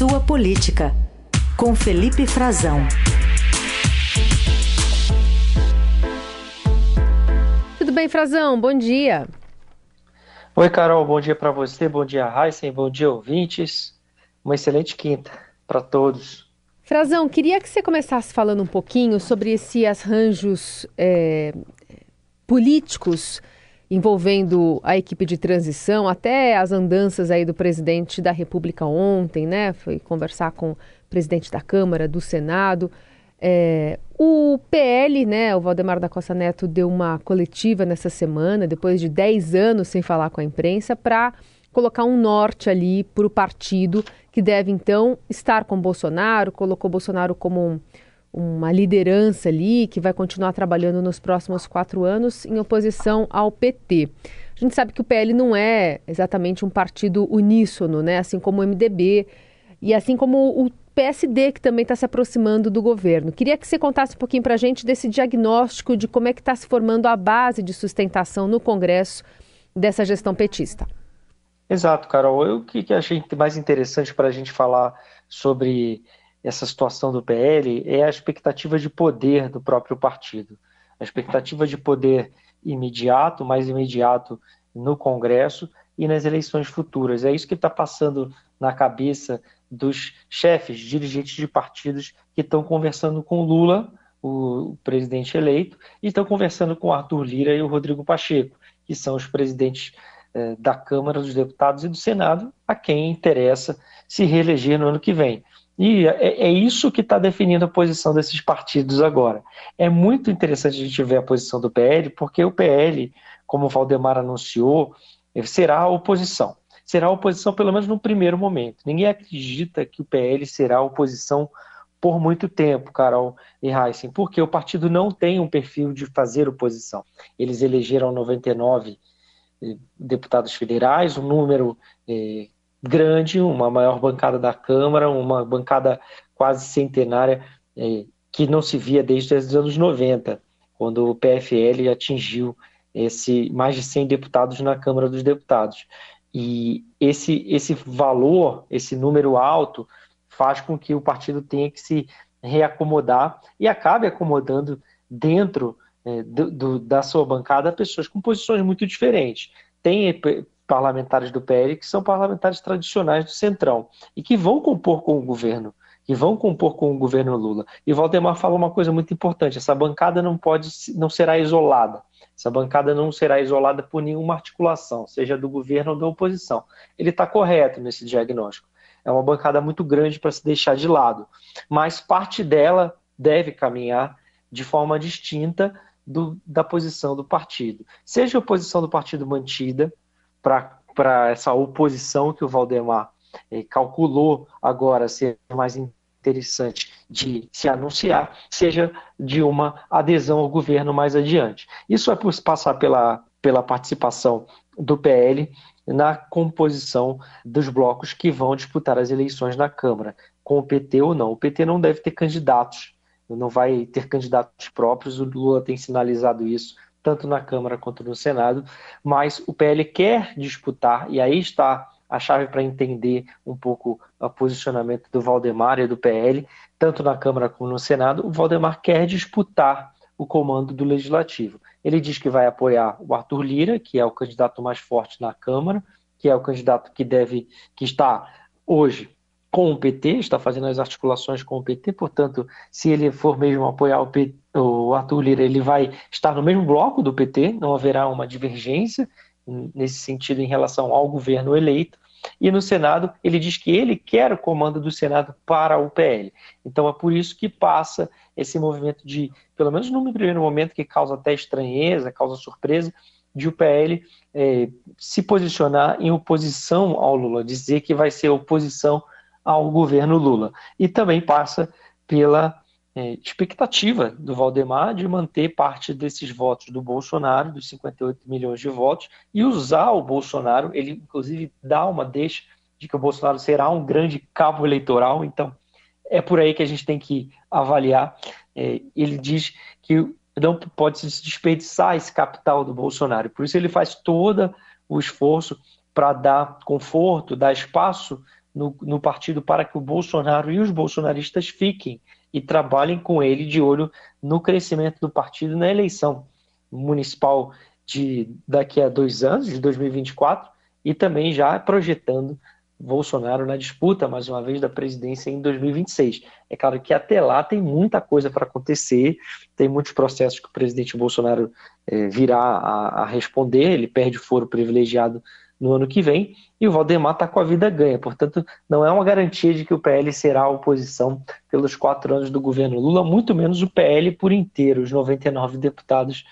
Sua 0.00 0.18
Política, 0.18 0.94
com 1.58 1.74
Felipe 1.74 2.26
Frazão. 2.26 2.78
Tudo 7.76 7.92
bem, 7.92 8.08
Frazão? 8.08 8.58
Bom 8.58 8.72
dia. 8.72 9.28
Oi, 10.56 10.70
Carol, 10.70 11.04
bom 11.04 11.20
dia 11.20 11.36
para 11.36 11.50
você, 11.50 11.86
bom 11.86 12.02
dia, 12.02 12.32
Heisen, 12.34 12.72
bom 12.72 12.88
dia, 12.88 13.10
ouvintes. 13.10 13.94
Uma 14.42 14.54
excelente 14.54 14.96
quinta 14.96 15.30
para 15.66 15.82
todos. 15.82 16.50
Frazão, 16.82 17.28
queria 17.28 17.60
que 17.60 17.68
você 17.68 17.82
começasse 17.82 18.32
falando 18.32 18.62
um 18.62 18.66
pouquinho 18.66 19.20
sobre 19.20 19.52
esses 19.52 19.84
arranjos 19.84 20.86
é, 20.96 21.52
políticos 22.46 23.42
envolvendo 23.90 24.80
a 24.84 24.96
equipe 24.96 25.26
de 25.26 25.36
transição, 25.36 26.06
até 26.06 26.56
as 26.56 26.70
andanças 26.70 27.30
aí 27.30 27.44
do 27.44 27.52
presidente 27.52 28.22
da 28.22 28.30
República 28.30 28.86
ontem, 28.86 29.46
né? 29.46 29.72
Foi 29.72 29.98
conversar 29.98 30.52
com 30.52 30.72
o 30.72 30.78
presidente 31.08 31.50
da 31.50 31.60
Câmara, 31.60 32.06
do 32.06 32.20
Senado. 32.20 32.90
É, 33.40 33.98
o 34.16 34.60
PL, 34.70 35.26
né, 35.26 35.56
o 35.56 35.60
Valdemar 35.60 35.98
da 35.98 36.08
Costa 36.08 36.34
Neto, 36.34 36.68
deu 36.68 36.88
uma 36.88 37.18
coletiva 37.20 37.84
nessa 37.84 38.10
semana, 38.10 38.66
depois 38.66 39.00
de 39.00 39.08
10 39.08 39.54
anos 39.54 39.88
sem 39.88 40.02
falar 40.02 40.30
com 40.30 40.40
a 40.40 40.44
imprensa, 40.44 40.94
para 40.94 41.32
colocar 41.72 42.04
um 42.04 42.16
norte 42.16 42.68
ali 42.68 43.02
para 43.02 43.26
o 43.26 43.30
partido, 43.30 44.04
que 44.30 44.42
deve 44.42 44.70
então 44.70 45.18
estar 45.28 45.64
com 45.64 45.80
Bolsonaro, 45.80 46.52
colocou 46.52 46.90
Bolsonaro 46.90 47.34
como 47.34 47.66
um, 47.66 47.80
uma 48.32 48.70
liderança 48.70 49.48
ali, 49.48 49.86
que 49.86 50.00
vai 50.00 50.12
continuar 50.12 50.52
trabalhando 50.52 51.02
nos 51.02 51.18
próximos 51.18 51.66
quatro 51.66 52.04
anos 52.04 52.44
em 52.46 52.58
oposição 52.58 53.26
ao 53.28 53.50
PT. 53.50 54.08
A 54.56 54.60
gente 54.60 54.74
sabe 54.74 54.92
que 54.92 55.00
o 55.00 55.04
PL 55.04 55.32
não 55.32 55.56
é 55.56 56.00
exatamente 56.06 56.64
um 56.64 56.70
partido 56.70 57.26
uníssono, 57.32 58.02
né? 58.02 58.18
assim 58.18 58.38
como 58.38 58.62
o 58.62 58.66
MDB 58.66 59.26
e 59.82 59.94
assim 59.94 60.16
como 60.16 60.64
o 60.64 60.70
PSD, 60.94 61.52
que 61.52 61.60
também 61.60 61.82
está 61.82 61.96
se 61.96 62.04
aproximando 62.04 62.70
do 62.70 62.82
governo. 62.82 63.32
Queria 63.32 63.56
que 63.56 63.66
você 63.66 63.78
contasse 63.78 64.14
um 64.14 64.18
pouquinho 64.18 64.42
para 64.42 64.54
a 64.54 64.58
gente 64.58 64.84
desse 64.84 65.08
diagnóstico 65.08 65.96
de 65.96 66.06
como 66.06 66.28
é 66.28 66.32
que 66.32 66.40
está 66.40 66.54
se 66.54 66.66
formando 66.66 67.06
a 67.06 67.16
base 67.16 67.62
de 67.62 67.72
sustentação 67.72 68.46
no 68.46 68.60
Congresso 68.60 69.24
dessa 69.74 70.04
gestão 70.04 70.34
petista. 70.34 70.86
Exato, 71.68 72.08
Carol. 72.08 72.56
O 72.56 72.64
que, 72.64 72.82
que 72.82 72.92
achei 72.92 73.22
mais 73.36 73.56
interessante 73.56 74.12
para 74.12 74.28
a 74.28 74.30
gente 74.30 74.52
falar 74.52 74.92
sobre 75.28 76.02
essa 76.42 76.64
situação 76.66 77.12
do 77.12 77.22
PL 77.22 77.82
é 77.86 78.04
a 78.04 78.08
expectativa 78.08 78.78
de 78.78 78.88
poder 78.88 79.48
do 79.48 79.60
próprio 79.60 79.96
partido. 79.96 80.58
A 80.98 81.04
expectativa 81.04 81.66
de 81.66 81.76
poder 81.76 82.32
imediato, 82.64 83.44
mais 83.44 83.68
imediato 83.68 84.40
no 84.74 84.96
Congresso 84.96 85.68
e 85.96 86.08
nas 86.08 86.24
eleições 86.24 86.66
futuras. 86.66 87.24
É 87.24 87.32
isso 87.32 87.46
que 87.46 87.54
está 87.54 87.68
passando 87.68 88.32
na 88.58 88.72
cabeça 88.72 89.42
dos 89.70 90.14
chefes, 90.28 90.78
dirigentes 90.78 91.34
de 91.34 91.46
partidos 91.46 92.14
que 92.34 92.40
estão 92.40 92.62
conversando 92.62 93.22
com 93.22 93.44
Lula, 93.44 93.92
o 94.22 94.76
presidente 94.82 95.36
eleito, 95.36 95.78
e 96.02 96.08
estão 96.08 96.24
conversando 96.24 96.76
com 96.76 96.92
Arthur 96.92 97.24
Lira 97.24 97.54
e 97.54 97.62
o 97.62 97.66
Rodrigo 97.66 98.04
Pacheco, 98.04 98.56
que 98.84 98.94
são 98.94 99.14
os 99.14 99.26
presidentes 99.26 99.92
eh, 100.34 100.56
da 100.58 100.74
Câmara 100.74 101.20
dos 101.20 101.34
Deputados 101.34 101.84
e 101.84 101.88
do 101.88 101.96
Senado, 101.96 102.52
a 102.66 102.74
quem 102.74 103.10
interessa 103.10 103.80
se 104.06 104.24
reeleger 104.24 104.78
no 104.78 104.88
ano 104.88 105.00
que 105.00 105.12
vem. 105.12 105.42
E 105.82 106.06
é, 106.06 106.42
é 106.42 106.52
isso 106.52 106.92
que 106.92 107.00
está 107.00 107.18
definindo 107.18 107.64
a 107.64 107.68
posição 107.68 108.12
desses 108.12 108.38
partidos 108.38 109.00
agora. 109.00 109.42
É 109.78 109.88
muito 109.88 110.30
interessante 110.30 110.74
a 110.74 110.84
gente 110.84 111.02
ver 111.02 111.16
a 111.16 111.22
posição 111.22 111.58
do 111.58 111.70
PL, 111.70 112.10
porque 112.10 112.44
o 112.44 112.52
PL, 112.52 113.10
como 113.46 113.64
o 113.64 113.68
Valdemar 113.70 114.18
anunciou, 114.18 114.94
será 115.42 115.78
a 115.78 115.88
oposição. 115.88 116.54
Será 116.84 117.06
a 117.06 117.10
oposição, 117.10 117.54
pelo 117.54 117.72
menos 117.72 117.88
no 117.88 117.98
primeiro 117.98 118.36
momento. 118.36 118.82
Ninguém 118.84 119.06
acredita 119.06 119.86
que 119.86 120.02
o 120.02 120.04
PL 120.04 120.44
será 120.44 120.76
a 120.76 120.82
oposição 120.82 121.48
por 121.98 122.20
muito 122.20 122.46
tempo, 122.46 122.92
Carol 122.92 123.34
e 123.62 123.70
Heisen, 123.70 124.10
porque 124.10 124.42
o 124.42 124.48
partido 124.48 124.90
não 124.90 125.10
tem 125.10 125.40
um 125.40 125.48
perfil 125.48 125.94
de 125.94 126.04
fazer 126.04 126.46
oposição. 126.46 127.02
Eles 127.38 127.62
elegeram 127.62 128.12
99 128.12 128.98
deputados 129.98 130.52
federais, 130.52 131.16
um 131.16 131.26
número 131.26 131.78
eh, 132.06 132.48
grande, 132.82 133.40
uma 133.40 133.70
maior 133.70 133.98
bancada 133.98 134.38
da 134.38 134.54
Câmara, 134.54 135.10
uma 135.10 135.44
bancada 135.44 136.00
quase 136.34 136.64
centenária 136.66 137.44
eh, 137.76 138.06
que 138.32 138.46
não 138.46 138.62
se 138.62 138.78
via 138.78 139.02
desde 139.02 139.34
os 139.34 139.54
anos 139.54 139.76
90, 139.76 140.40
quando 140.74 141.10
o 141.10 141.14
PFL 141.14 141.90
atingiu 141.90 142.56
esse 142.94 143.50
mais 143.50 143.74
de 143.74 143.82
100 143.82 144.06
deputados 144.06 144.60
na 144.60 144.76
Câmara 144.76 145.08
dos 145.08 145.22
Deputados. 145.22 145.86
E 146.32 146.84
esse, 146.98 147.44
esse 147.48 147.74
valor, 147.74 148.64
esse 148.70 148.96
número 148.96 149.36
alto, 149.36 149.86
faz 150.28 150.60
com 150.60 150.78
que 150.78 150.94
o 150.94 151.00
partido 151.00 151.42
tenha 151.42 151.70
que 151.70 151.80
se 151.80 152.06
reacomodar 152.42 153.40
e 153.58 153.68
acabe 153.68 154.06
acomodando 154.06 154.80
dentro 155.08 155.76
é, 156.04 156.22
do, 156.22 156.50
do, 156.50 156.78
da 156.78 157.02
sua 157.02 157.24
bancada 157.26 157.72
pessoas 157.72 158.08
com 158.08 158.20
posições 158.20 158.62
muito 158.62 158.86
diferentes. 158.86 159.50
Tem 159.82 160.08
parlamentares 160.70 161.32
do 161.32 161.40
PL 161.40 161.74
que 161.74 161.84
são 161.84 162.00
parlamentares 162.00 162.60
tradicionais 162.60 163.24
do 163.24 163.32
Centrão 163.32 163.88
e 164.16 164.22
que 164.22 164.36
vão 164.36 164.60
compor 164.60 165.02
com 165.02 165.18
o 165.18 165.20
governo, 165.20 165.74
que 166.04 166.14
vão 166.14 166.36
compor 166.36 166.76
com 166.76 166.94
o 166.94 166.96
governo 166.96 167.36
Lula. 167.36 167.66
E 167.84 167.92
Valdemar 167.92 168.36
fala 168.36 168.54
uma 168.54 168.70
coisa 168.70 168.92
muito 168.92 169.12
importante: 169.12 169.58
essa 169.58 169.74
bancada 169.74 170.22
não 170.22 170.38
pode, 170.38 170.70
não 170.94 171.10
será 171.10 171.36
isolada. 171.40 172.00
Essa 172.38 172.52
bancada 172.52 172.94
não 172.94 173.10
será 173.10 173.40
isolada 173.40 173.82
por 173.82 174.00
nenhuma 174.00 174.34
articulação, 174.34 175.08
seja 175.08 175.36
do 175.36 175.48
governo 175.48 175.90
ou 175.90 175.98
da 175.98 176.06
oposição. 176.06 176.62
Ele 176.96 177.10
está 177.10 177.26
correto 177.26 177.80
nesse 177.80 178.04
diagnóstico. 178.04 178.68
É 179.04 179.10
uma 179.10 179.24
bancada 179.24 179.60
muito 179.60 179.82
grande 179.82 180.20
para 180.20 180.30
se 180.30 180.44
deixar 180.44 180.76
de 180.76 180.86
lado, 180.86 181.26
mas 181.68 182.00
parte 182.00 182.44
dela 182.44 182.96
deve 183.18 183.50
caminhar 183.50 184.16
de 184.52 184.62
forma 184.62 184.98
distinta 185.00 185.74
do, 186.06 186.40
da 186.46 186.62
posição 186.62 187.16
do 187.16 187.24
partido. 187.24 187.84
Seja 188.04 188.38
a 188.38 188.42
posição 188.42 188.80
do 188.80 188.88
partido 188.88 189.26
mantida 189.26 189.92
para 190.42 191.30
essa 191.30 191.52
oposição 191.52 192.32
que 192.32 192.44
o 192.44 192.48
Valdemar 192.48 193.10
eh, 193.50 193.62
calculou 193.62 194.48
agora 194.60 195.08
ser 195.08 195.38
mais 195.52 195.76
interessante 195.76 196.92
de 197.08 197.48
se 197.52 197.68
anunciar, 197.68 198.36
seja 198.50 198.92
de 199.18 199.42
uma 199.42 199.82
adesão 199.90 200.38
ao 200.38 200.48
governo 200.48 200.92
mais 200.92 201.16
adiante. 201.16 201.66
Isso 201.88 202.10
é 202.10 202.16
por 202.16 202.34
passar 202.42 202.74
pela, 202.74 203.24
pela 203.40 203.62
participação 203.62 204.46
do 204.78 204.96
PL 204.96 205.50
na 205.86 206.14
composição 206.14 207.18
dos 207.44 207.68
blocos 207.68 208.12
que 208.12 208.30
vão 208.30 208.54
disputar 208.54 208.98
as 208.98 209.10
eleições 209.10 209.56
na 209.56 209.68
Câmara, 209.68 210.14
com 210.44 210.58
o 210.58 210.62
PT 210.62 211.02
ou 211.02 211.14
não. 211.14 211.32
O 211.32 211.36
PT 211.36 211.64
não 211.64 211.80
deve 211.80 212.00
ter 212.00 212.12
candidatos 212.12 212.94
não 213.36 213.48
vai 213.48 213.86
ter 213.86 214.08
candidatos 214.08 214.68
próprios, 214.68 215.20
o 215.20 215.24
Lula 215.24 215.62
tem 215.62 215.76
sinalizado 215.76 216.46
isso 216.46 216.74
tanto 217.02 217.26
na 217.26 217.40
Câmara 217.40 217.78
quanto 217.78 218.04
no 218.04 218.14
Senado, 218.14 218.64
mas 219.02 219.42
o 219.46 219.52
PL 219.52 219.84
quer 219.84 220.34
disputar, 220.36 221.10
e 221.10 221.20
aí 221.20 221.38
está 221.38 221.88
a 222.08 222.18
chave 222.18 222.48
para 222.48 222.62
entender 222.62 223.24
um 223.46 223.56
pouco 223.56 224.00
o 224.18 224.28
posicionamento 224.28 225.08
do 225.12 225.20
Valdemar 225.20 225.78
e 225.78 225.86
do 225.86 225.96
PL, 225.96 226.46
tanto 226.78 227.02
na 227.02 227.16
Câmara 227.16 227.48
como 227.48 227.70
no 227.70 227.78
Senado, 227.78 228.26
o 228.26 228.32
Valdemar 228.32 228.80
quer 228.82 229.06
disputar 229.06 229.92
o 230.18 230.26
comando 230.26 230.74
do 230.74 230.84
Legislativo. 230.84 231.60
Ele 231.84 232.00
diz 232.00 232.18
que 232.18 232.28
vai 232.28 232.46
apoiar 232.46 232.96
o 233.00 233.14
Arthur 233.14 233.42
Lira, 233.42 233.78
que 233.78 233.98
é 233.98 234.04
o 234.04 234.10
candidato 234.10 234.60
mais 234.60 234.78
forte 234.78 235.20
na 235.20 235.32
Câmara, 235.32 235.82
que 236.18 236.28
é 236.28 236.34
o 236.34 236.40
candidato 236.40 236.92
que 236.92 237.04
deve, 237.04 237.48
que 237.74 237.84
está 237.84 238.30
hoje 238.66 239.08
com 239.50 239.72
o 239.72 239.78
PT, 239.78 240.18
está 240.18 240.38
fazendo 240.38 240.66
as 240.66 240.78
articulações 240.78 241.42
com 241.42 241.56
o 241.56 241.62
PT, 241.62 241.92
portanto, 241.92 242.46
se 242.70 242.90
ele 242.90 243.10
for 243.10 243.38
mesmo 243.38 243.66
apoiar 243.66 244.00
o, 244.00 244.06
PT, 244.06 244.34
o 244.54 244.94
Arthur 244.94 245.20
Lira, 245.20 245.42
ele 245.42 245.60
vai 245.60 245.92
estar 246.10 246.34
no 246.34 246.42
mesmo 246.42 246.64
bloco 246.64 247.02
do 247.02 247.12
PT, 247.12 247.52
não 247.52 247.74
haverá 247.74 248.08
uma 248.08 248.26
divergência 248.26 249.08
nesse 249.46 249.98
sentido 249.98 250.40
em 250.40 250.46
relação 250.46 250.92
ao 250.92 251.08
governo 251.08 251.56
eleito. 251.56 251.98
E 252.40 252.50
no 252.50 252.60
Senado, 252.60 253.10
ele 253.24 253.38
diz 253.38 253.56
que 253.56 253.70
ele 253.70 253.96
quer 253.96 254.32
o 254.32 254.38
comando 254.38 254.80
do 254.80 254.90
Senado 254.90 255.34
para 255.46 255.78
o 255.78 255.88
PL. 255.88 256.32
Então 256.64 256.88
é 256.88 256.92
por 256.92 257.12
isso 257.12 257.36
que 257.36 257.48
passa 257.48 258.10
esse 258.36 258.58
movimento 258.58 259.06
de, 259.06 259.32
pelo 259.56 259.72
menos 259.72 259.90
no 259.90 260.12
primeiro 260.12 260.40
momento, 260.40 260.74
que 260.74 260.84
causa 260.84 261.14
até 261.14 261.32
estranheza, 261.32 262.12
causa 262.12 262.36
surpresa, 262.36 262.92
de 263.34 263.48
o 263.48 263.52
PL 263.52 264.02
é, 264.34 264.68
se 264.98 265.22
posicionar 265.22 265.96
em 266.00 266.10
oposição 266.10 266.98
ao 266.98 267.14
Lula, 267.16 267.44
dizer 267.44 267.80
que 267.80 267.94
vai 267.94 268.10
ser 268.10 268.28
oposição 268.28 269.02
ao 269.44 269.70
governo 269.70 270.18
Lula. 270.18 270.52
E 270.78 270.88
também 270.88 271.20
passa 271.20 271.72
pela 272.06 272.60
é, 272.94 273.14
expectativa 273.14 274.10
do 274.10 274.34
Valdemar 274.34 274.94
de 274.94 275.06
manter 275.06 275.54
parte 275.54 275.94
desses 275.94 276.30
votos 276.30 276.68
do 276.68 276.82
Bolsonaro, 276.82 277.52
dos 277.52 277.68
58 277.68 278.20
milhões 278.26 278.60
de 278.60 278.68
votos, 278.68 279.08
e 279.32 279.44
usar 279.44 279.90
o 279.90 280.02
Bolsonaro. 280.02 280.70
Ele, 280.74 280.92
inclusive, 280.92 281.52
dá 281.62 281.86
uma 281.86 282.04
deixa 282.04 282.42
de 282.78 282.88
que 282.88 282.96
o 282.96 282.98
Bolsonaro 282.98 283.38
será 283.38 283.68
um 283.68 283.84
grande 283.84 284.26
cabo 284.34 284.66
eleitoral, 284.66 285.24
então 285.24 285.54
é 286.10 286.20
por 286.20 286.40
aí 286.40 286.52
que 286.52 286.62
a 286.62 286.66
gente 286.66 286.84
tem 286.84 286.98
que 286.98 287.30
avaliar. 287.50 288.16
É, 288.56 288.80
ele 288.96 289.18
diz 289.18 289.54
que 289.82 290.12
não 290.40 290.58
pode 290.58 290.98
se 290.98 291.22
desperdiçar 291.22 291.94
esse 291.94 292.12
capital 292.12 292.64
do 292.64 292.74
Bolsonaro, 292.74 293.30
por 293.30 293.44
isso 293.44 293.56
ele 293.56 293.68
faz 293.68 293.94
todo 293.94 294.54
o 294.88 294.98
esforço 294.98 295.60
para 295.92 296.12
dar 296.12 296.58
conforto, 296.64 297.36
dar 297.36 297.52
espaço 297.52 298.24
no, 298.54 298.74
no 298.82 298.98
partido 298.98 299.42
para 299.42 299.64
que 299.64 299.76
o 299.76 299.80
Bolsonaro 299.80 300.50
e 300.50 300.58
os 300.58 300.70
bolsonaristas 300.70 301.48
fiquem 301.48 302.00
e 302.32 302.40
trabalhem 302.40 302.98
com 302.98 303.22
ele 303.22 303.44
de 303.44 303.60
olho 303.60 303.90
no 304.22 304.40
crescimento 304.40 305.00
do 305.00 305.08
partido 305.08 305.56
na 305.56 305.68
eleição 305.68 306.26
municipal 306.70 307.52
de 307.84 308.28
daqui 308.46 308.80
a 308.80 308.88
dois 308.88 309.24
anos, 309.24 309.46
de 309.46 309.58
2024, 309.58 310.50
e 310.84 310.94
também 310.94 311.32
já 311.32 311.58
projetando 311.58 312.38
Bolsonaro 312.80 313.44
na 313.44 313.58
disputa, 313.58 314.08
mais 314.08 314.28
uma 314.28 314.40
vez, 314.42 314.58
da 314.60 314.68
presidência 314.68 315.30
em 315.30 315.40
2026. 315.42 316.22
É 316.48 316.56
claro 316.56 316.80
que 316.80 316.94
até 316.94 317.20
lá 317.20 317.42
tem 317.42 317.60
muita 317.60 318.00
coisa 318.00 318.30
para 318.30 318.46
acontecer, 318.46 319.18
tem 319.54 319.68
muitos 319.68 319.92
processos 319.92 320.40
que 320.40 320.46
o 320.46 320.52
presidente 320.52 320.96
Bolsonaro 320.96 321.52
é, 321.86 322.08
virá 322.08 322.38
a, 322.38 323.02
a, 323.02 323.06
responder, 323.06 323.72
ele 323.72 323.86
perde 323.86 324.16
foro 324.16 324.46
privilegiado 324.46 325.22
no 325.60 325.74
ano 325.74 325.86
que 325.86 326.00
vem, 326.00 326.34
e 326.58 326.66
o 326.66 326.72
Valdemar 326.72 327.12
está 327.12 327.28
com 327.28 327.38
a 327.38 327.44
vida 327.44 327.68
ganha. 327.68 327.98
Portanto, 327.98 328.44
não 328.68 328.84
é 328.84 328.90
uma 328.90 329.04
garantia 329.04 329.52
de 329.52 329.64
que 329.64 329.74
o 329.74 329.78
PL 329.78 330.10
será 330.12 330.42
a 330.42 330.48
oposição 330.48 331.22
pelos 331.50 331.76
quatro 331.76 332.14
anos 332.14 332.30
do 332.30 332.40
governo 332.40 332.80
Lula, 332.80 333.04
muito 333.04 333.34
menos 333.34 333.60
o 333.62 333.68
PL 333.68 334.12
por 334.12 334.32
inteiro, 334.32 334.80
os 334.80 334.90
99 334.90 335.58
deputados 335.58 336.24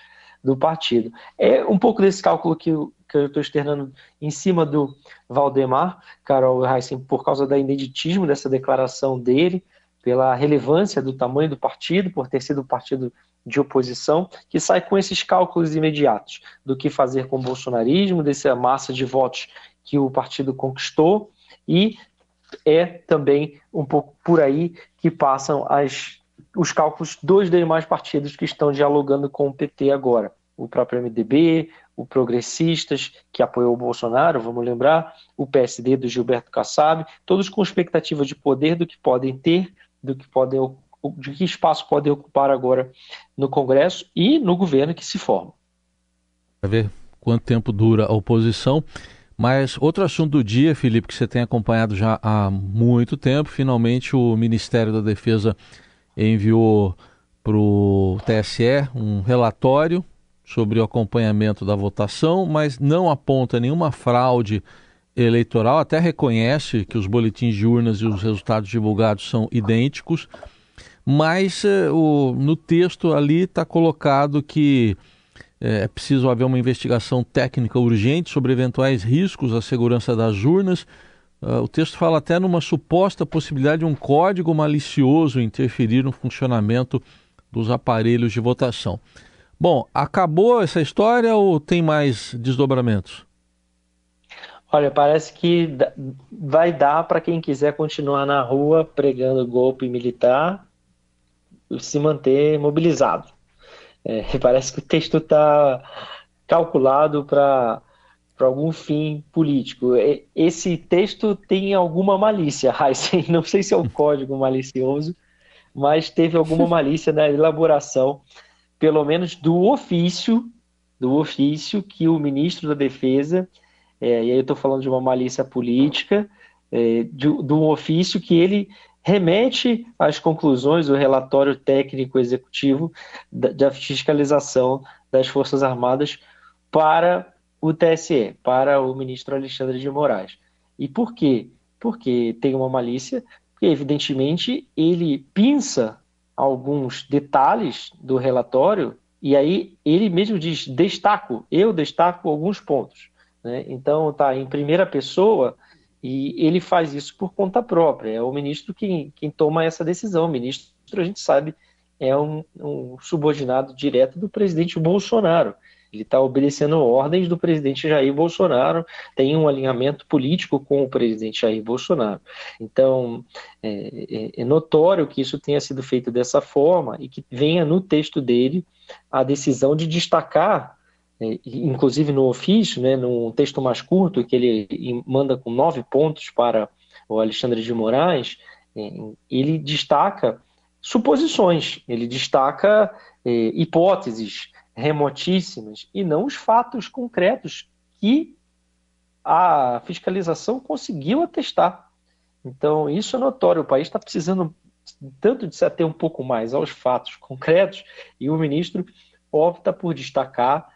do 0.43 0.57
partido. 0.57 1.11
É 1.37 1.63
um 1.63 1.77
pouco 1.77 2.01
desse 2.01 2.21
cálculo 2.21 2.55
que, 2.55 2.71
que 3.07 3.17
eu 3.17 3.27
estou 3.27 3.41
externando 3.41 3.93
em 4.19 4.31
cima 4.31 4.65
do 4.65 4.95
Valdemar, 5.27 5.99
Carol 6.23 6.65
Heissen, 6.65 6.99
por 6.99 7.23
causa 7.23 7.45
da 7.45 7.57
ineditismo 7.57 8.25
dessa 8.25 8.49
declaração 8.49 9.19
dele, 9.19 9.63
pela 10.01 10.33
relevância 10.33 11.01
do 11.01 11.13
tamanho 11.13 11.49
do 11.49 11.57
partido, 11.57 12.09
por 12.09 12.27
ter 12.27 12.41
sido 12.41 12.61
um 12.61 12.65
partido 12.65 13.13
de 13.45 13.59
oposição, 13.59 14.29
que 14.49 14.59
sai 14.59 14.81
com 14.81 14.97
esses 14.97 15.23
cálculos 15.23 15.75
imediatos 15.75 16.41
do 16.65 16.75
que 16.75 16.89
fazer 16.89 17.27
com 17.27 17.37
o 17.37 17.41
bolsonarismo, 17.41 18.23
dessa 18.23 18.55
massa 18.55 18.93
de 18.93 19.05
votos 19.05 19.47
que 19.83 19.97
o 19.97 20.09
partido 20.09 20.53
conquistou, 20.53 21.31
e 21.67 21.97
é 22.65 22.85
também 22.85 23.59
um 23.73 23.85
pouco 23.85 24.15
por 24.23 24.41
aí 24.41 24.75
que 24.97 25.09
passam 25.09 25.65
as 25.69 26.19
os 26.55 26.71
cálculos 26.71 27.17
dos 27.21 27.49
demais 27.49 27.85
partidos 27.85 28.35
que 28.35 28.45
estão 28.45 28.71
dialogando 28.71 29.29
com 29.29 29.47
o 29.47 29.53
PT 29.53 29.91
agora. 29.91 30.31
O 30.57 30.67
próprio 30.67 31.01
MDB, 31.01 31.69
o 31.95 32.05
Progressistas, 32.05 33.13
que 33.31 33.41
apoiou 33.41 33.73
o 33.73 33.77
Bolsonaro, 33.77 34.41
vamos 34.41 34.65
lembrar, 34.65 35.13
o 35.37 35.47
PSD 35.47 35.95
do 35.95 36.07
Gilberto 36.07 36.51
Kassab, 36.51 37.05
todos 37.25 37.49
com 37.49 37.61
expectativa 37.61 38.25
de 38.25 38.35
poder 38.35 38.75
do 38.75 38.85
que 38.85 38.97
podem 38.97 39.37
ter, 39.37 39.73
do 40.01 40.15
que 40.15 40.27
podem, 40.27 40.59
de 41.17 41.31
que 41.31 41.43
espaço 41.43 41.87
podem 41.87 42.11
ocupar 42.11 42.49
agora 42.49 42.91
no 43.37 43.47
Congresso 43.49 44.05
e 44.15 44.39
no 44.39 44.55
governo 44.55 44.93
que 44.93 45.05
se 45.05 45.17
forma. 45.17 45.53
Vai 46.61 46.69
ver 46.69 46.89
quanto 47.19 47.43
tempo 47.43 47.71
dura 47.71 48.05
a 48.05 48.13
oposição. 48.13 48.83
Mas 49.37 49.77
outro 49.79 50.03
assunto 50.03 50.31
do 50.31 50.43
dia, 50.43 50.75
Felipe, 50.75 51.07
que 51.07 51.13
você 51.13 51.25
tem 51.25 51.41
acompanhado 51.41 51.95
já 51.95 52.19
há 52.21 52.51
muito 52.51 53.15
tempo, 53.15 53.49
finalmente 53.49 54.13
o 54.13 54.35
Ministério 54.35 54.91
da 54.91 54.99
Defesa 54.99 55.55
enviou 56.17 56.93
para 57.41 57.55
o 57.55 58.17
TSE 58.25 58.89
um 58.93 59.21
relatório 59.21 60.03
sobre 60.43 60.79
o 60.79 60.83
acompanhamento 60.83 61.63
da 61.63 61.73
votação, 61.73 62.45
mas 62.45 62.79
não 62.79 63.09
aponta 63.09 63.61
nenhuma 63.61 63.93
fraude 63.93 64.61
eleitoral, 65.15 65.77
até 65.77 65.99
reconhece 65.99 66.85
que 66.85 66.97
os 66.97 67.07
boletins 67.07 67.55
de 67.55 67.65
urnas 67.65 67.99
e 67.99 68.05
os 68.05 68.21
resultados 68.21 68.67
divulgados 68.69 69.29
são 69.29 69.47
idênticos, 69.51 70.27
mas 71.05 71.63
eh, 71.65 71.89
o, 71.91 72.35
no 72.37 72.55
texto 72.55 73.13
ali 73.13 73.43
está 73.43 73.65
colocado 73.65 74.43
que 74.43 74.95
eh, 75.59 75.83
é 75.83 75.87
preciso 75.87 76.29
haver 76.29 76.43
uma 76.43 76.59
investigação 76.59 77.23
técnica 77.23 77.79
urgente 77.79 78.29
sobre 78.29 78.53
eventuais 78.53 79.03
riscos 79.03 79.53
à 79.53 79.61
segurança 79.61 80.15
das 80.15 80.43
urnas 80.43 80.85
Uh, 81.41 81.61
o 81.63 81.67
texto 81.69 81.97
fala 81.97 82.17
até 82.17 82.37
numa 82.37 82.59
suposta 82.59 83.25
possibilidade 83.25 83.79
de 83.79 83.85
um 83.85 83.95
código 83.95 84.53
malicioso 84.53 85.39
interferir 85.39 86.03
no 86.03 86.11
funcionamento 86.11 87.01
dos 87.49 87.71
aparelhos 87.71 88.33
de 88.33 88.41
votação. 88.41 88.99
Bom, 89.57 89.85
acabou 89.93 90.61
essa 90.61 90.81
história 90.81 91.33
ou 91.35 91.59
tem 91.59 91.81
mais 91.81 92.33
desdobramentos? 92.33 93.25
Olha, 94.71 94.91
parece 94.91 95.33
que 95.33 95.77
vai 96.31 96.71
dar 96.71 97.03
para 97.05 97.21
quem 97.21 97.41
quiser 97.41 97.73
continuar 97.73 98.25
na 98.25 98.41
rua 98.41 98.83
pregando 98.83 99.47
golpe 99.47 99.87
militar 99.87 100.67
se 101.79 101.99
manter 101.99 102.57
mobilizado. 102.57 103.27
É, 104.03 104.23
parece 104.39 104.73
que 104.73 104.79
o 104.79 104.83
texto 104.83 105.17
está 105.17 105.83
calculado 106.47 107.23
para 107.23 107.81
para 108.39 108.47
algum 108.47 108.71
fim 108.71 109.21
político. 109.33 109.91
Esse 110.33 110.77
texto 110.77 111.35
tem 111.35 111.73
alguma 111.73 112.17
malícia, 112.17 112.71
Heisen. 112.79 113.25
Não 113.27 113.43
sei 113.43 113.61
se 113.61 113.73
é 113.73 113.77
um 113.77 113.87
código 113.89 114.37
malicioso, 114.37 115.13
mas 115.75 116.09
teve 116.09 116.37
alguma 116.37 116.65
malícia 116.65 117.11
na 117.11 117.29
elaboração, 117.29 118.21
pelo 118.79 119.03
menos 119.03 119.35
do 119.35 119.63
ofício, 119.69 120.45
do 120.97 121.15
ofício 121.15 121.83
que 121.83 122.07
o 122.07 122.17
ministro 122.17 122.69
da 122.69 122.73
Defesa, 122.73 123.45
é, 123.99 124.23
e 124.23 124.31
aí 124.31 124.37
eu 124.37 124.41
estou 124.41 124.55
falando 124.55 124.81
de 124.81 124.89
uma 124.89 125.01
malícia 125.01 125.43
política, 125.43 126.29
é, 126.71 127.03
de, 127.03 127.27
de 127.43 127.53
um 127.53 127.67
ofício 127.67 128.21
que 128.21 128.35
ele 128.35 128.69
remete 129.09 129.87
às 129.97 130.19
conclusões 130.19 130.85
do 130.85 130.95
relatório 130.95 131.55
técnico 131.55 132.19
executivo 132.19 132.93
da, 133.31 133.71
fiscalização 133.71 134.83
das 135.11 135.27
Forças 135.27 135.63
Armadas 135.63 136.19
para 136.69 137.33
o 137.59 137.73
TSE, 137.73 138.35
para 138.43 138.79
o 138.79 138.95
ministro 138.95 139.35
Alexandre 139.35 139.79
de 139.79 139.89
Moraes. 139.89 140.37
E 140.77 140.87
por 140.87 141.15
quê? 141.15 141.47
Porque 141.79 142.37
tem 142.39 142.53
uma 142.53 142.69
malícia, 142.69 143.23
porque 143.51 143.65
evidentemente 143.65 144.67
ele 144.77 145.25
pinça 145.33 145.97
alguns 146.37 147.07
detalhes 147.09 147.91
do 147.99 148.15
relatório 148.15 148.95
e 149.21 149.35
aí 149.35 149.73
ele 149.83 150.07
mesmo 150.07 150.37
diz 150.37 150.67
destaco, 150.67 151.45
eu 151.51 151.73
destaco 151.73 152.29
alguns 152.29 152.59
pontos. 152.59 153.09
Né? 153.43 153.65
Então 153.67 154.11
está 154.11 154.35
em 154.35 154.45
primeira 154.45 154.85
pessoa 154.85 155.57
e 156.01 156.45
ele 156.45 156.59
faz 156.59 156.93
isso 156.93 157.15
por 157.17 157.33
conta 157.33 157.61
própria. 157.61 158.11
É 158.11 158.21
o 158.21 158.31
ministro 158.31 158.73
quem, 158.73 159.11
quem 159.15 159.29
toma 159.29 159.65
essa 159.65 159.83
decisão. 159.83 160.25
O 160.25 160.29
ministro, 160.29 160.71
a 160.93 161.03
gente 161.03 161.19
sabe, 161.19 161.53
é 161.99 162.15
um, 162.15 162.43
um 162.57 162.97
subordinado 163.01 163.75
direto 163.75 164.17
do 164.17 164.29
presidente 164.29 164.79
Bolsonaro. 164.79 165.53
Ele 165.91 166.03
está 166.03 166.19
obedecendo 166.19 166.79
ordens 166.79 167.27
do 167.27 167.37
presidente 167.37 167.87
Jair 167.87 168.13
Bolsonaro, 168.13 168.85
tem 169.15 169.35
um 169.35 169.47
alinhamento 169.47 170.05
político 170.05 170.59
com 170.59 170.83
o 170.83 170.89
presidente 170.89 171.41
Jair 171.41 171.63
Bolsonaro. 171.63 172.21
Então, 172.61 173.25
é, 173.61 174.31
é, 174.37 174.41
é 174.41 174.45
notório 174.45 175.07
que 175.07 175.19
isso 175.19 175.39
tenha 175.39 175.59
sido 175.59 175.81
feito 175.81 176.11
dessa 176.11 176.41
forma 176.41 176.95
e 176.99 177.09
que 177.09 177.25
venha 177.29 177.65
no 177.65 177.81
texto 177.81 178.21
dele 178.21 178.63
a 179.11 179.23
decisão 179.23 179.75
de 179.75 179.87
destacar, 179.87 180.77
inclusive 181.45 182.11
no 182.11 182.27
ofício, 182.27 182.81
né, 182.81 182.95
num 182.95 183.31
texto 183.31 183.61
mais 183.61 183.81
curto, 183.81 184.23
que 184.23 184.35
ele 184.35 185.03
manda 185.05 185.37
com 185.37 185.51
nove 185.51 185.83
pontos 185.83 186.29
para 186.29 186.69
o 187.07 187.19
Alexandre 187.19 187.61
de 187.61 187.73
Moraes, 187.73 188.37
é, 188.75 188.91
ele 189.29 189.57
destaca 189.57 190.41
suposições, 190.81 191.83
ele 191.87 192.07
destaca 192.07 192.93
é, 193.25 193.31
hipóteses 193.31 194.51
remotíssimas 194.73 195.89
e 195.93 196.03
não 196.03 196.25
os 196.25 196.35
fatos 196.35 196.87
concretos 196.87 197.69
que 197.99 198.37
a 199.23 199.81
fiscalização 199.85 200.59
conseguiu 200.59 201.21
atestar. 201.21 201.89
Então, 202.43 202.89
isso 202.89 203.15
é 203.17 203.19
notório. 203.19 203.61
O 203.61 203.65
país 203.65 203.87
está 203.87 203.99
precisando 203.99 204.55
tanto 205.19 205.47
de 205.47 205.55
se 205.55 205.65
ater 205.65 205.85
um 205.85 205.91
pouco 205.91 206.23
mais 206.23 206.53
aos 206.53 206.69
fatos 206.69 207.15
concretos 207.17 207.83
e 208.19 208.29
o 208.29 208.37
ministro 208.37 208.85
opta 209.31 209.73
por 209.73 209.93
destacar 209.93 210.67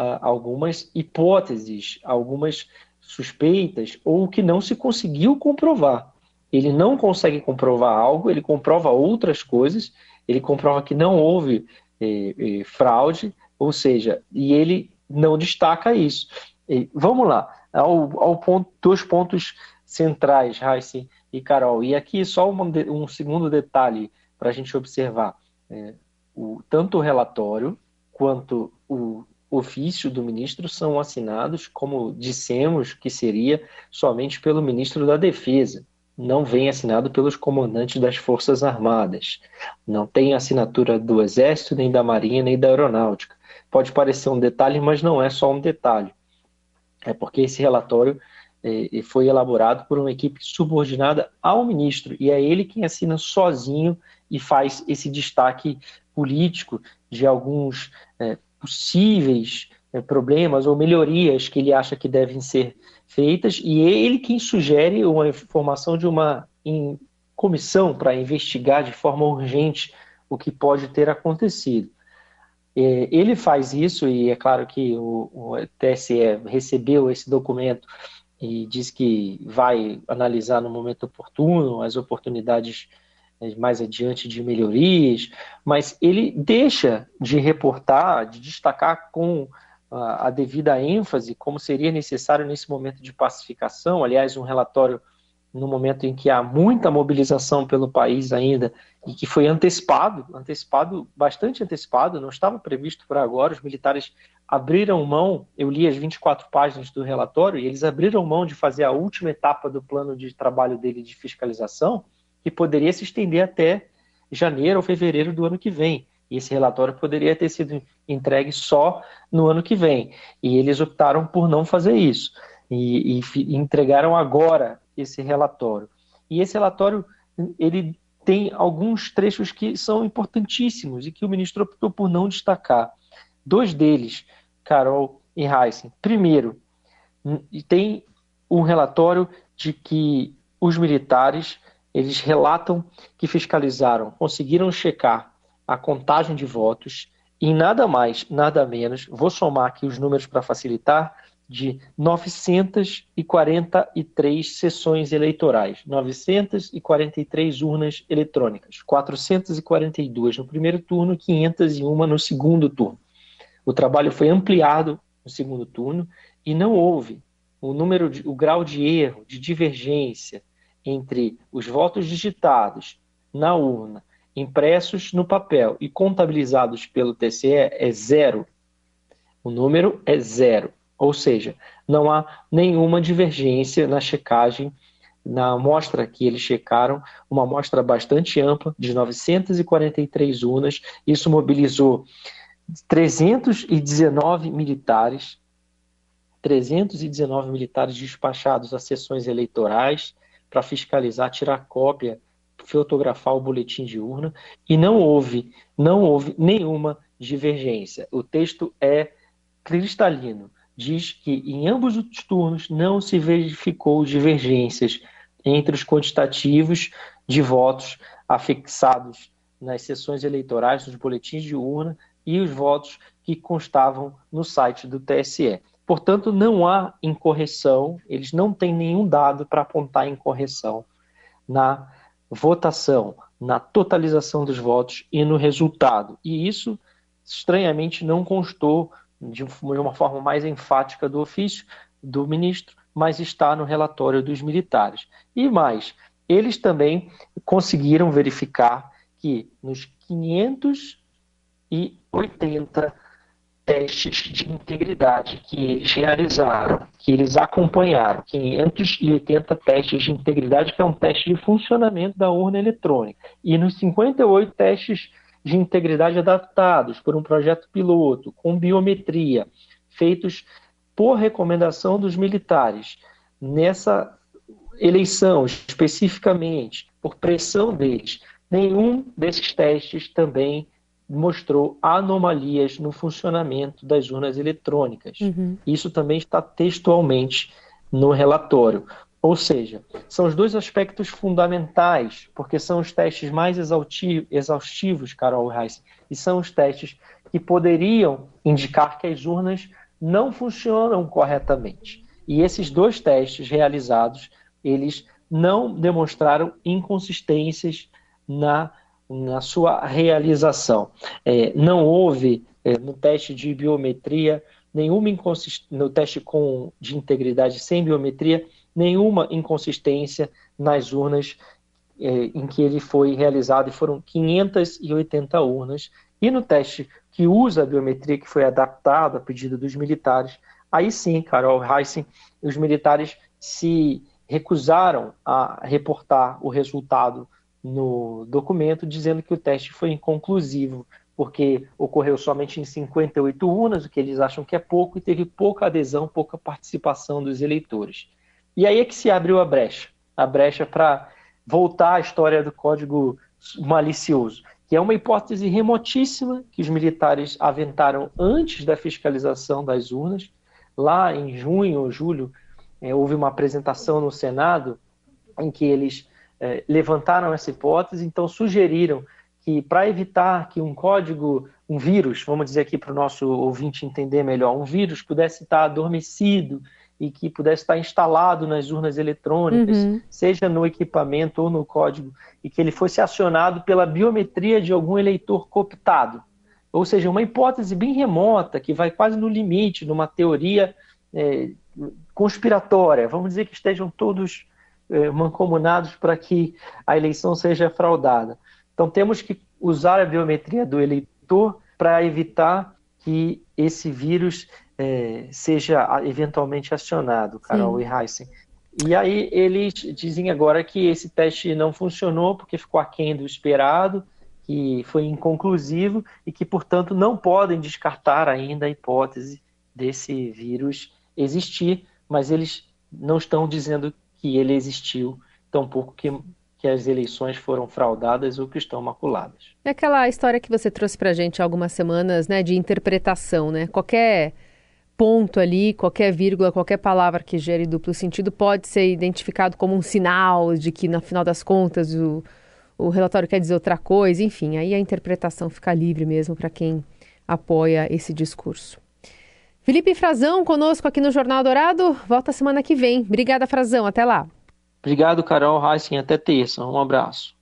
uh, 0.00 0.18
algumas 0.22 0.90
hipóteses, 0.94 1.98
algumas 2.02 2.68
suspeitas 3.00 3.98
ou 4.04 4.28
que 4.28 4.42
não 4.42 4.60
se 4.60 4.74
conseguiu 4.74 5.36
comprovar. 5.36 6.12
Ele 6.52 6.72
não 6.72 6.96
consegue 6.96 7.40
comprovar 7.40 7.96
algo, 7.96 8.30
ele 8.30 8.40
comprova 8.40 8.90
outras 8.90 9.42
coisas, 9.42 9.92
ele 10.26 10.40
comprova 10.40 10.82
que 10.82 10.94
não 10.94 11.16
houve 11.16 11.66
eh, 12.00 12.34
eh, 12.36 12.64
fraude, 12.64 13.32
ou 13.58 13.72
seja, 13.72 14.20
e 14.32 14.52
ele 14.52 14.90
não 15.08 15.38
destaca 15.38 15.94
isso. 15.94 16.26
E, 16.68 16.90
vamos 16.92 17.28
lá, 17.28 17.52
ao, 17.72 18.20
ao 18.20 18.36
ponto, 18.38 18.68
dois 18.82 19.02
pontos 19.02 19.54
centrais, 19.84 20.58
Raíssa 20.58 21.06
e 21.32 21.40
Carol. 21.40 21.84
E 21.84 21.94
aqui 21.94 22.24
só 22.24 22.50
um, 22.50 22.72
um 22.88 23.06
segundo 23.06 23.48
detalhe 23.48 24.10
para 24.38 24.50
a 24.50 24.52
gente 24.52 24.76
observar. 24.76 25.36
É, 25.68 25.94
o, 26.34 26.62
tanto 26.68 26.98
o 26.98 27.00
relatório 27.00 27.78
quanto 28.12 28.72
o 28.88 29.24
ofício 29.50 30.08
do 30.08 30.22
ministro 30.22 30.68
são 30.68 31.00
assinados, 31.00 31.66
como 31.66 32.14
dissemos 32.16 32.94
que 32.94 33.10
seria, 33.10 33.62
somente 33.90 34.40
pelo 34.40 34.62
ministro 34.62 35.06
da 35.06 35.16
Defesa. 35.16 35.84
Não 36.16 36.44
vem 36.44 36.68
assinado 36.68 37.10
pelos 37.10 37.34
comandantes 37.34 38.00
das 38.00 38.16
Forças 38.16 38.62
Armadas. 38.62 39.40
Não 39.86 40.06
tem 40.06 40.34
assinatura 40.34 40.98
do 40.98 41.20
Exército, 41.22 41.74
nem 41.74 41.90
da 41.90 42.02
Marinha, 42.02 42.42
nem 42.42 42.58
da 42.58 42.68
Aeronáutica. 42.68 43.34
Pode 43.70 43.90
parecer 43.90 44.28
um 44.28 44.38
detalhe, 44.38 44.80
mas 44.80 45.02
não 45.02 45.22
é 45.22 45.30
só 45.30 45.50
um 45.50 45.60
detalhe. 45.60 46.12
É 47.04 47.14
porque 47.14 47.40
esse 47.40 47.62
relatório 47.62 48.20
é, 48.62 49.02
foi 49.02 49.28
elaborado 49.28 49.86
por 49.88 49.98
uma 49.98 50.12
equipe 50.12 50.38
subordinada 50.42 51.30
ao 51.42 51.64
ministro, 51.64 52.14
e 52.20 52.30
é 52.30 52.40
ele 52.40 52.64
quem 52.64 52.84
assina 52.84 53.16
sozinho 53.16 53.96
e 54.30 54.38
faz 54.38 54.84
esse 54.86 55.08
destaque 55.08 55.78
político 56.14 56.80
de 57.08 57.26
alguns 57.26 57.90
é, 58.18 58.36
possíveis 58.60 59.68
é, 59.92 60.00
problemas 60.00 60.66
ou 60.66 60.76
melhorias 60.76 61.48
que 61.48 61.58
ele 61.58 61.72
acha 61.72 61.96
que 61.96 62.08
devem 62.08 62.40
ser 62.40 62.76
feitas, 63.06 63.60
e 63.62 63.80
ele 63.80 64.18
quem 64.18 64.38
sugere 64.38 65.04
uma 65.04 65.32
formação 65.32 65.98
de 65.98 66.06
uma 66.06 66.48
comissão 67.34 67.94
para 67.96 68.14
investigar 68.14 68.84
de 68.84 68.92
forma 68.92 69.24
urgente 69.24 69.92
o 70.28 70.38
que 70.38 70.50
pode 70.50 70.88
ter 70.88 71.08
acontecido. 71.08 71.90
É, 72.76 73.08
ele 73.10 73.34
faz 73.34 73.72
isso, 73.72 74.06
e 74.06 74.30
é 74.30 74.36
claro 74.36 74.66
que 74.66 74.96
o, 74.96 75.30
o 75.32 75.56
TSE 75.78 76.38
recebeu 76.46 77.10
esse 77.10 77.28
documento 77.28 77.88
e 78.40 78.64
diz 78.66 78.90
que 78.90 79.40
vai 79.44 80.00
analisar 80.06 80.60
no 80.60 80.70
momento 80.70 81.04
oportuno 81.04 81.82
as 81.82 81.96
oportunidades 81.96 82.88
mais 83.56 83.80
adiante 83.80 84.28
de 84.28 84.42
melhorias, 84.42 85.30
mas 85.64 85.96
ele 86.00 86.30
deixa 86.32 87.08
de 87.20 87.38
reportar, 87.38 88.26
de 88.26 88.40
destacar 88.40 89.10
com 89.10 89.48
a, 89.90 90.28
a 90.28 90.30
devida 90.30 90.80
ênfase 90.80 91.34
como 91.34 91.58
seria 91.58 91.90
necessário 91.90 92.46
nesse 92.46 92.68
momento 92.68 93.02
de 93.02 93.12
pacificação. 93.12 94.04
Aliás, 94.04 94.36
um 94.36 94.42
relatório 94.42 95.00
no 95.52 95.66
momento 95.66 96.04
em 96.06 96.14
que 96.14 96.30
há 96.30 96.42
muita 96.42 96.90
mobilização 96.90 97.66
pelo 97.66 97.90
país 97.90 98.32
ainda 98.32 98.72
e 99.06 99.12
que 99.14 99.26
foi 99.26 99.46
antecipado, 99.46 100.24
antecipado, 100.34 101.08
bastante 101.16 101.62
antecipado, 101.62 102.20
não 102.20 102.28
estava 102.28 102.58
previsto 102.58 103.04
para 103.08 103.22
agora. 103.22 103.52
Os 103.52 103.60
militares 103.60 104.12
abriram 104.46 105.04
mão, 105.04 105.46
eu 105.56 105.70
li 105.70 105.86
as 105.86 105.96
24 105.96 106.48
páginas 106.50 106.90
do 106.90 107.02
relatório, 107.02 107.58
e 107.58 107.66
eles 107.66 107.82
abriram 107.82 108.24
mão 108.24 108.44
de 108.44 108.54
fazer 108.54 108.84
a 108.84 108.90
última 108.90 109.30
etapa 109.30 109.68
do 109.68 109.82
plano 109.82 110.16
de 110.16 110.34
trabalho 110.34 110.78
dele 110.78 111.02
de 111.02 111.14
fiscalização, 111.14 112.04
que 112.42 112.50
poderia 112.50 112.92
se 112.92 113.04
estender 113.04 113.42
até 113.42 113.86
janeiro 114.30 114.78
ou 114.78 114.82
fevereiro 114.82 115.32
do 115.32 115.44
ano 115.44 115.58
que 115.58 115.70
vem. 115.70 116.06
E 116.30 116.36
esse 116.36 116.52
relatório 116.52 116.94
poderia 116.94 117.34
ter 117.34 117.48
sido 117.48 117.82
entregue 118.06 118.52
só 118.52 119.02
no 119.30 119.46
ano 119.46 119.62
que 119.62 119.74
vem. 119.74 120.14
E 120.42 120.56
eles 120.56 120.80
optaram 120.80 121.26
por 121.26 121.48
não 121.48 121.64
fazer 121.64 121.94
isso. 121.94 122.30
E, 122.70 123.18
e, 123.18 123.56
entregaram 123.56 124.16
agora 124.16 124.80
esse 124.96 125.20
relatório. 125.22 125.88
E 126.30 126.40
esse 126.40 126.54
relatório 126.54 127.04
ele 127.58 127.98
tem 128.24 128.52
alguns 128.54 129.10
trechos 129.12 129.50
que 129.50 129.76
são 129.76 130.04
importantíssimos 130.04 131.06
e 131.06 131.12
que 131.12 131.24
o 131.24 131.28
ministro 131.28 131.64
optou 131.64 131.90
por 131.90 132.08
não 132.08 132.28
destacar. 132.28 132.92
Dois 133.44 133.74
deles, 133.74 134.24
Carol 134.62 135.20
e 135.34 135.44
Heisen. 135.46 135.92
Primeiro, 136.00 136.60
tem 137.66 138.04
um 138.48 138.62
relatório 138.62 139.28
de 139.56 139.72
que 139.72 140.36
os 140.60 140.76
militares 140.76 141.58
eles 141.92 142.20
relatam 142.20 142.84
que 143.18 143.26
fiscalizaram, 143.26 144.12
conseguiram 144.12 144.70
checar 144.70 145.34
a 145.66 145.76
contagem 145.76 146.36
de 146.36 146.46
votos 146.46 147.10
e 147.40 147.54
nada 147.54 147.86
mais, 147.86 148.26
nada 148.28 148.66
menos, 148.66 149.06
vou 149.10 149.30
somar 149.30 149.66
aqui 149.66 149.86
os 149.86 149.98
números 149.98 150.26
para 150.26 150.42
facilitar, 150.42 151.14
de 151.50 151.78
943 151.98 154.56
sessões 154.56 155.12
eleitorais, 155.12 155.80
943 155.84 157.60
urnas 157.60 158.04
eletrônicas, 158.08 158.80
442 158.82 160.38
no 160.38 160.46
primeiro 160.46 160.78
turno, 160.78 161.16
501 161.16 162.06
no 162.06 162.18
segundo 162.20 162.70
turno. 162.70 163.00
O 163.66 163.72
trabalho 163.72 164.12
foi 164.12 164.28
ampliado 164.28 165.00
no 165.24 165.30
segundo 165.30 165.66
turno 165.66 166.08
e 166.46 166.54
não 166.54 166.72
houve 166.72 167.20
o 167.60 167.74
número 167.74 168.08
de, 168.08 168.22
o 168.24 168.32
grau 168.32 168.62
de 168.62 168.86
erro, 168.86 169.24
de 169.26 169.40
divergência 169.40 170.44
entre 170.90 171.38
os 171.52 171.66
votos 171.66 172.06
digitados 172.06 173.00
na 173.32 173.54
urna, 173.54 174.02
impressos 174.34 175.12
no 175.12 175.24
papel 175.24 175.76
e 175.80 175.88
contabilizados 175.88 176.86
pelo 176.86 177.14
TCE 177.14 177.70
é 177.72 177.90
zero. 177.92 178.46
O 179.42 179.50
número 179.50 180.02
é 180.04 180.18
zero. 180.18 180.72
Ou 180.98 181.12
seja, 181.12 181.54
não 181.88 182.10
há 182.10 182.44
nenhuma 182.52 183.00
divergência 183.00 183.86
na 183.86 184.00
checagem, 184.00 184.72
na 185.24 185.52
amostra 185.52 186.06
que 186.06 186.26
eles 186.26 186.40
checaram, 186.40 187.02
uma 187.28 187.42
amostra 187.42 187.82
bastante 187.82 188.40
ampla, 188.40 188.74
de 188.78 188.92
943 188.92 190.42
urnas. 190.42 190.80
Isso 191.06 191.30
mobilizou 191.30 192.04
319 192.88 194.50
militares, 194.50 195.38
319 196.42 197.50
militares 197.50 197.96
despachados 197.96 198.72
a 198.72 198.78
sessões 198.78 199.26
eleitorais 199.26 200.14
para 200.50 200.62
fiscalizar, 200.62 201.30
tirar 201.30 201.66
cópia, 201.68 202.20
fotografar 202.64 203.34
o 203.34 203.40
boletim 203.40 203.84
de 203.84 203.98
urna 203.98 204.34
e 204.68 204.76
não 204.76 204.96
houve, 204.96 205.54
não 205.78 206.02
houve 206.02 206.34
nenhuma 206.36 206.98
divergência. 207.18 208.06
O 208.10 208.22
texto 208.22 208.74
é 208.80 209.12
cristalino 209.64 210.50
diz 210.80 211.12
que 211.12 211.30
em 211.30 211.68
ambos 211.68 211.96
os 211.96 212.24
turnos 212.24 212.70
não 212.70 213.02
se 213.02 213.18
verificou 213.18 214.02
divergências 214.02 215.00
entre 215.44 215.74
os 215.74 215.84
quantitativos 215.84 216.90
de 217.26 217.42
votos 217.42 217.98
afixados 218.26 219.30
nas 219.60 219.82
sessões 219.82 220.24
eleitorais, 220.24 220.86
nos 220.86 220.96
boletins 220.96 221.42
de 221.42 221.54
urna 221.54 221.98
e 222.24 222.40
os 222.40 222.50
votos 222.50 222.98
que 223.22 223.36
constavam 223.36 224.14
no 224.32 224.42
site 224.42 224.86
do 224.86 224.98
TSE. 224.98 225.60
Portanto, 225.90 226.30
não 226.32 226.68
há 226.68 226.94
incorreção, 227.02 228.00
eles 228.08 228.32
não 228.32 228.52
têm 228.52 228.72
nenhum 228.72 229.08
dado 229.08 229.44
para 229.44 229.62
apontar 229.62 230.06
incorreção 230.06 230.84
na 231.48 231.90
votação, 232.30 233.16
na 233.40 233.58
totalização 233.58 234.44
dos 234.44 234.56
votos 234.56 235.04
e 235.10 235.24
no 235.24 235.36
resultado. 235.36 236.16
E 236.24 236.46
isso, 236.46 236.78
estranhamente, 237.24 238.04
não 238.04 238.24
constou 238.24 238.92
de 239.20 239.44
uma 239.60 239.92
forma 239.92 240.20
mais 240.20 240.44
enfática 240.44 241.08
do 241.08 241.18
ofício 241.18 241.66
do 242.00 242.24
ministro, 242.24 242.76
mas 242.94 243.18
está 243.18 243.56
no 243.56 243.64
relatório 243.64 244.22
dos 244.22 244.40
militares. 244.40 245.08
E 245.34 245.48
mais, 245.48 245.92
eles 246.28 246.56
também 246.56 247.10
conseguiram 247.44 248.12
verificar 248.12 248.92
que 249.18 249.50
nos 249.60 249.86
580 250.06 252.94
testes 253.70 254.16
de 254.24 254.50
integridade 254.50 255.40
que 255.46 255.56
eles 255.56 255.92
realizaram, 255.92 256.88
que 256.98 257.12
eles 257.12 257.36
acompanharam, 257.36 258.20
580 258.26 259.54
testes 259.54 260.02
de 260.02 260.10
integridade, 260.10 260.72
que 260.72 260.82
é 260.82 260.84
um 260.84 260.92
teste 260.92 261.32
de 261.32 261.40
funcionamento 261.40 262.18
da 262.18 262.28
urna 262.32 262.58
eletrônica, 262.58 263.24
e 263.44 263.56
nos 263.56 263.78
58 263.78 264.52
testes 264.54 265.12
de 265.44 265.56
integridade 265.56 266.18
adaptados 266.18 266.98
por 266.98 267.14
um 267.14 267.22
projeto 267.22 267.68
piloto, 267.72 268.32
com 268.32 268.58
biometria, 268.58 269.46
feitos 269.88 270.44
por 270.96 271.14
recomendação 271.14 271.96
dos 271.96 272.16
militares. 272.16 272.98
Nessa 273.40 274.18
eleição, 274.80 275.46
especificamente, 275.46 276.88
por 277.00 277.14
pressão 277.14 277.72
deles, 277.72 278.20
nenhum 278.50 279.04
desses 279.16 279.52
testes 279.54 280.12
também 280.12 280.66
mostrou 281.10 281.76
anomalias 281.82 282.78
no 282.78 282.92
funcionamento 282.92 283.84
das 283.84 284.10
urnas 284.10 284.38
eletrônicas. 284.38 285.18
Uhum. 285.20 285.58
Isso 285.66 285.90
também 285.90 286.18
está 286.18 286.40
textualmente 286.40 287.52
no 287.90 288.12
relatório. 288.12 288.84
Ou 289.20 289.34
seja, 289.34 289.82
são 290.08 290.26
os 290.26 290.34
dois 290.36 290.54
aspectos 290.54 291.08
fundamentais, 291.08 292.30
porque 292.34 292.58
são 292.58 292.78
os 292.78 292.92
testes 292.92 293.30
mais 293.30 293.58
exaustivos, 293.58 295.12
Carol 295.12 295.48
Reis, 295.48 295.82
e 296.10 296.14
são 296.14 296.38
os 296.38 296.50
testes 296.50 296.96
que 297.30 297.40
poderiam 297.40 298.28
indicar 298.44 298.98
que 298.98 299.08
as 299.08 299.26
urnas 299.26 299.68
não 300.00 300.32
funcionam 300.32 301.06
corretamente. 301.06 302.04
E 302.26 302.40
esses 302.40 302.70
dois 302.70 303.00
testes 303.00 303.50
realizados, 303.50 304.30
eles 304.62 305.04
não 305.30 305.74
demonstraram 305.74 306.52
inconsistências 306.64 307.90
na, 308.26 308.70
na 309.10 309.40
sua 309.40 309.84
realização. 309.84 310.90
É, 311.24 311.52
não 311.54 311.84
houve 311.84 312.46
é, 312.64 312.78
no 312.78 312.92
teste 312.92 313.34
de 313.34 313.52
biometria 313.52 314.42
nenhuma 314.72 315.10
inconsistência, 315.10 315.66
no 315.76 315.90
teste 315.90 316.20
com, 316.20 316.72
de 316.80 316.96
integridade 316.96 317.58
sem 317.58 317.82
biometria, 317.84 318.46
nenhuma 318.74 319.26
inconsistência 319.30 320.30
nas 320.56 320.92
urnas 320.92 321.36
é, 321.98 322.08
em 322.08 322.46
que 322.46 322.62
ele 322.62 322.78
foi 322.78 323.14
realizado, 323.14 323.68
e 323.68 323.72
foram 323.72 324.00
580 324.00 325.40
urnas. 325.40 325.90
E 326.22 326.30
no 326.30 326.40
teste 326.40 326.88
que 327.10 327.26
usa 327.26 327.64
a 327.64 327.66
biometria, 327.66 328.16
que 328.16 328.28
foi 328.28 328.44
adaptado 328.44 329.16
a 329.16 329.20
pedido 329.20 329.58
dos 329.58 329.74
militares, 329.74 330.38
aí 330.70 330.92
sim, 330.92 331.20
Carol 331.20 331.62
Heissen, 331.64 332.06
os 332.40 332.56
militares 332.56 333.16
se 333.40 334.02
recusaram 334.28 335.12
a 335.24 335.66
reportar 335.66 336.38
o 336.40 336.48
resultado 336.48 337.26
no 337.62 338.24
documento, 338.26 338.86
dizendo 338.86 339.22
que 339.22 339.34
o 339.34 339.36
teste 339.36 339.72
foi 339.72 339.90
inconclusivo, 339.90 340.86
porque 341.16 341.66
ocorreu 341.76 342.16
somente 342.16 342.60
em 342.60 342.64
58 342.64 343.48
urnas, 343.48 343.84
o 343.84 343.90
que 343.90 344.00
eles 344.00 344.20
acham 344.20 344.44
que 344.44 344.56
é 344.56 344.58
pouco, 344.58 344.96
e 344.96 345.00
teve 345.00 345.24
pouca 345.24 345.66
adesão, 345.66 346.08
pouca 346.08 346.38
participação 346.38 347.22
dos 347.22 347.42
eleitores. 347.42 348.08
E 348.56 348.66
aí 348.66 348.80
é 348.80 348.84
que 348.84 348.94
se 348.94 349.10
abriu 349.10 349.38
a 349.38 349.44
brecha, 349.44 349.88
a 350.16 350.26
brecha 350.26 350.64
para 350.64 351.10
voltar 351.46 351.94
à 351.94 352.00
história 352.00 352.42
do 352.42 352.50
código 352.50 353.18
malicioso, 353.58 354.42
que 354.66 354.76
é 354.76 354.80
uma 354.80 354.94
hipótese 354.94 355.48
remotíssima 355.48 356.44
que 356.52 356.62
os 356.62 356.68
militares 356.68 357.36
aventaram 357.40 358.10
antes 358.18 358.64
da 358.64 358.76
fiscalização 358.76 359.64
das 359.64 359.90
urnas. 359.90 360.30
Lá 360.76 361.14
em 361.14 361.36
junho 361.36 361.80
ou 361.80 361.90
julho, 361.90 362.32
é, 362.80 362.94
houve 362.94 363.14
uma 363.14 363.28
apresentação 363.28 364.00
no 364.00 364.10
Senado 364.10 364.78
em 365.38 365.50
que 365.50 365.64
eles 365.64 366.08
é, 366.40 366.64
levantaram 366.68 367.32
essa 367.32 367.50
hipótese, 367.50 368.04
então 368.04 368.26
sugeriram 368.26 369.04
que 369.40 369.62
para 369.62 369.88
evitar 369.88 370.48
que 370.48 370.60
um 370.60 370.74
código, 370.74 371.48
um 371.68 371.78
vírus, 371.78 372.24
vamos 372.26 372.46
dizer 372.46 372.60
aqui 372.62 372.78
para 372.78 372.92
o 372.92 372.94
nosso 372.94 373.28
ouvinte 373.28 373.86
entender 373.86 374.22
melhor, 374.22 374.56
um 374.56 374.64
vírus 374.64 375.02
pudesse 375.02 375.42
estar 375.42 375.64
adormecido 375.64 376.62
e 376.98 377.10
que 377.10 377.30
pudesse 377.30 377.62
estar 377.62 377.78
instalado 377.78 378.46
nas 378.46 378.70
urnas 378.70 378.98
eletrônicas, 378.98 379.78
uhum. 379.78 380.02
seja 380.10 380.48
no 380.48 380.66
equipamento 380.66 381.42
ou 381.42 381.48
no 381.48 381.64
código, 381.64 382.12
e 382.44 382.50
que 382.50 382.60
ele 382.60 382.70
fosse 382.70 383.00
acionado 383.00 383.62
pela 383.62 383.86
biometria 383.86 384.60
de 384.60 384.70
algum 384.70 384.98
eleitor 384.98 385.48
cooptado. 385.48 386.22
Ou 386.70 386.84
seja, 386.84 387.08
uma 387.08 387.22
hipótese 387.22 387.74
bem 387.74 387.94
remota, 387.94 388.60
que 388.60 388.74
vai 388.74 388.90
quase 388.90 389.16
no 389.16 389.28
limite, 389.28 389.86
numa 389.86 390.06
teoria 390.06 390.74
é, 391.12 391.50
conspiratória. 392.14 393.08
Vamos 393.08 393.30
dizer 393.30 393.46
que 393.46 393.54
estejam 393.54 393.90
todos 393.90 394.46
mancomunados 395.12 395.94
para 395.96 396.16
que 396.16 396.54
a 396.86 396.96
eleição 396.96 397.34
seja 397.34 397.70
fraudada. 397.70 398.38
Então, 398.74 398.90
temos 398.90 399.22
que 399.22 399.40
usar 399.60 400.00
a 400.00 400.06
biometria 400.06 400.64
do 400.66 400.80
eleitor 400.80 401.60
para 401.78 402.02
evitar 402.04 402.74
que 402.98 403.42
esse 403.56 403.90
vírus 403.90 404.48
é, 404.76 405.28
seja 405.30 405.86
eventualmente 406.04 406.74
acionado, 406.74 407.38
Carol 407.38 407.78
Sim. 407.78 407.84
e 407.84 407.92
Heisen. 407.92 408.28
E 408.86 408.94
aí 408.94 409.28
eles 409.32 409.74
dizem 409.74 410.30
agora 410.30 410.62
que 410.64 410.86
esse 410.86 411.10
teste 411.10 411.54
não 411.54 411.72
funcionou 411.72 412.36
porque 412.36 412.56
ficou 412.56 412.80
aquém 412.80 413.14
do 413.14 413.26
esperado, 413.26 414.02
que 414.44 414.82
foi 414.84 415.04
inconclusivo 415.04 416.04
e 416.26 416.32
que, 416.32 416.44
portanto, 416.44 416.94
não 416.94 417.16
podem 417.16 417.60
descartar 417.60 418.28
ainda 418.28 418.66
a 418.66 418.70
hipótese 418.70 419.42
desse 419.74 420.30
vírus 420.30 420.92
existir, 421.16 421.86
mas 422.08 422.30
eles 422.30 422.68
não 422.90 423.18
estão 423.18 423.46
dizendo 423.46 423.92
que 424.20 424.36
ele 424.36 424.52
existiu, 424.52 425.18
tampouco 425.50 425.94
que, 425.96 426.12
que 426.58 426.68
as 426.68 426.86
eleições 426.86 427.36
foram 427.36 427.66
fraudadas 427.66 428.38
ou 428.38 428.46
que 428.46 428.58
estão 428.58 428.82
maculadas. 428.82 429.54
É 429.64 429.70
aquela 429.70 430.08
história 430.08 430.38
que 430.38 430.50
você 430.50 430.70
trouxe 430.70 430.98
para 430.98 431.10
a 431.10 431.14
gente 431.14 431.40
há 431.40 431.44
algumas 431.44 431.72
semanas, 431.72 432.28
né, 432.28 432.42
de 432.42 432.54
interpretação, 432.54 433.50
né? 433.50 433.66
Qualquer 433.66 434.34
ponto 434.96 435.40
ali, 435.40 435.72
qualquer 435.72 436.12
vírgula, 436.12 436.52
qualquer 436.52 436.76
palavra 436.76 437.22
que 437.22 437.38
gere 437.38 437.66
duplo 437.66 437.94
sentido 437.94 438.30
pode 438.30 438.68
ser 438.68 438.92
identificado 438.92 439.56
como 439.56 439.74
um 439.74 439.80
sinal 439.80 440.54
de 440.54 440.70
que, 440.70 440.86
no 440.86 441.00
final 441.00 441.24
das 441.24 441.42
contas, 441.42 441.94
o, 441.94 442.22
o 442.76 442.90
relatório 442.90 443.26
quer 443.26 443.40
dizer 443.40 443.54
outra 443.54 443.78
coisa. 443.78 444.22
Enfim, 444.22 444.58
aí 444.58 444.74
a 444.74 444.78
interpretação 444.78 445.48
fica 445.48 445.72
livre 445.72 446.04
mesmo 446.04 446.36
para 446.36 446.50
quem 446.50 446.84
apoia 447.26 447.86
esse 447.90 448.12
discurso. 448.12 448.78
Felipe 449.62 449.94
Frazão 449.94 450.44
conosco 450.44 450.88
aqui 450.88 451.00
no 451.00 451.10
Jornal 451.10 451.44
Dourado. 451.44 451.92
Volta 452.08 452.32
semana 452.32 452.62
que 452.62 452.74
vem. 452.74 453.00
Obrigada, 453.00 453.46
Frazão. 453.46 453.86
Até 453.86 454.04
lá. 454.04 454.26
Obrigado, 454.82 455.22
Carol 455.22 455.60
Heissen. 455.62 455.98
Até 455.98 456.16
terça. 456.16 456.64
Um 456.64 456.78
abraço. 456.78 457.34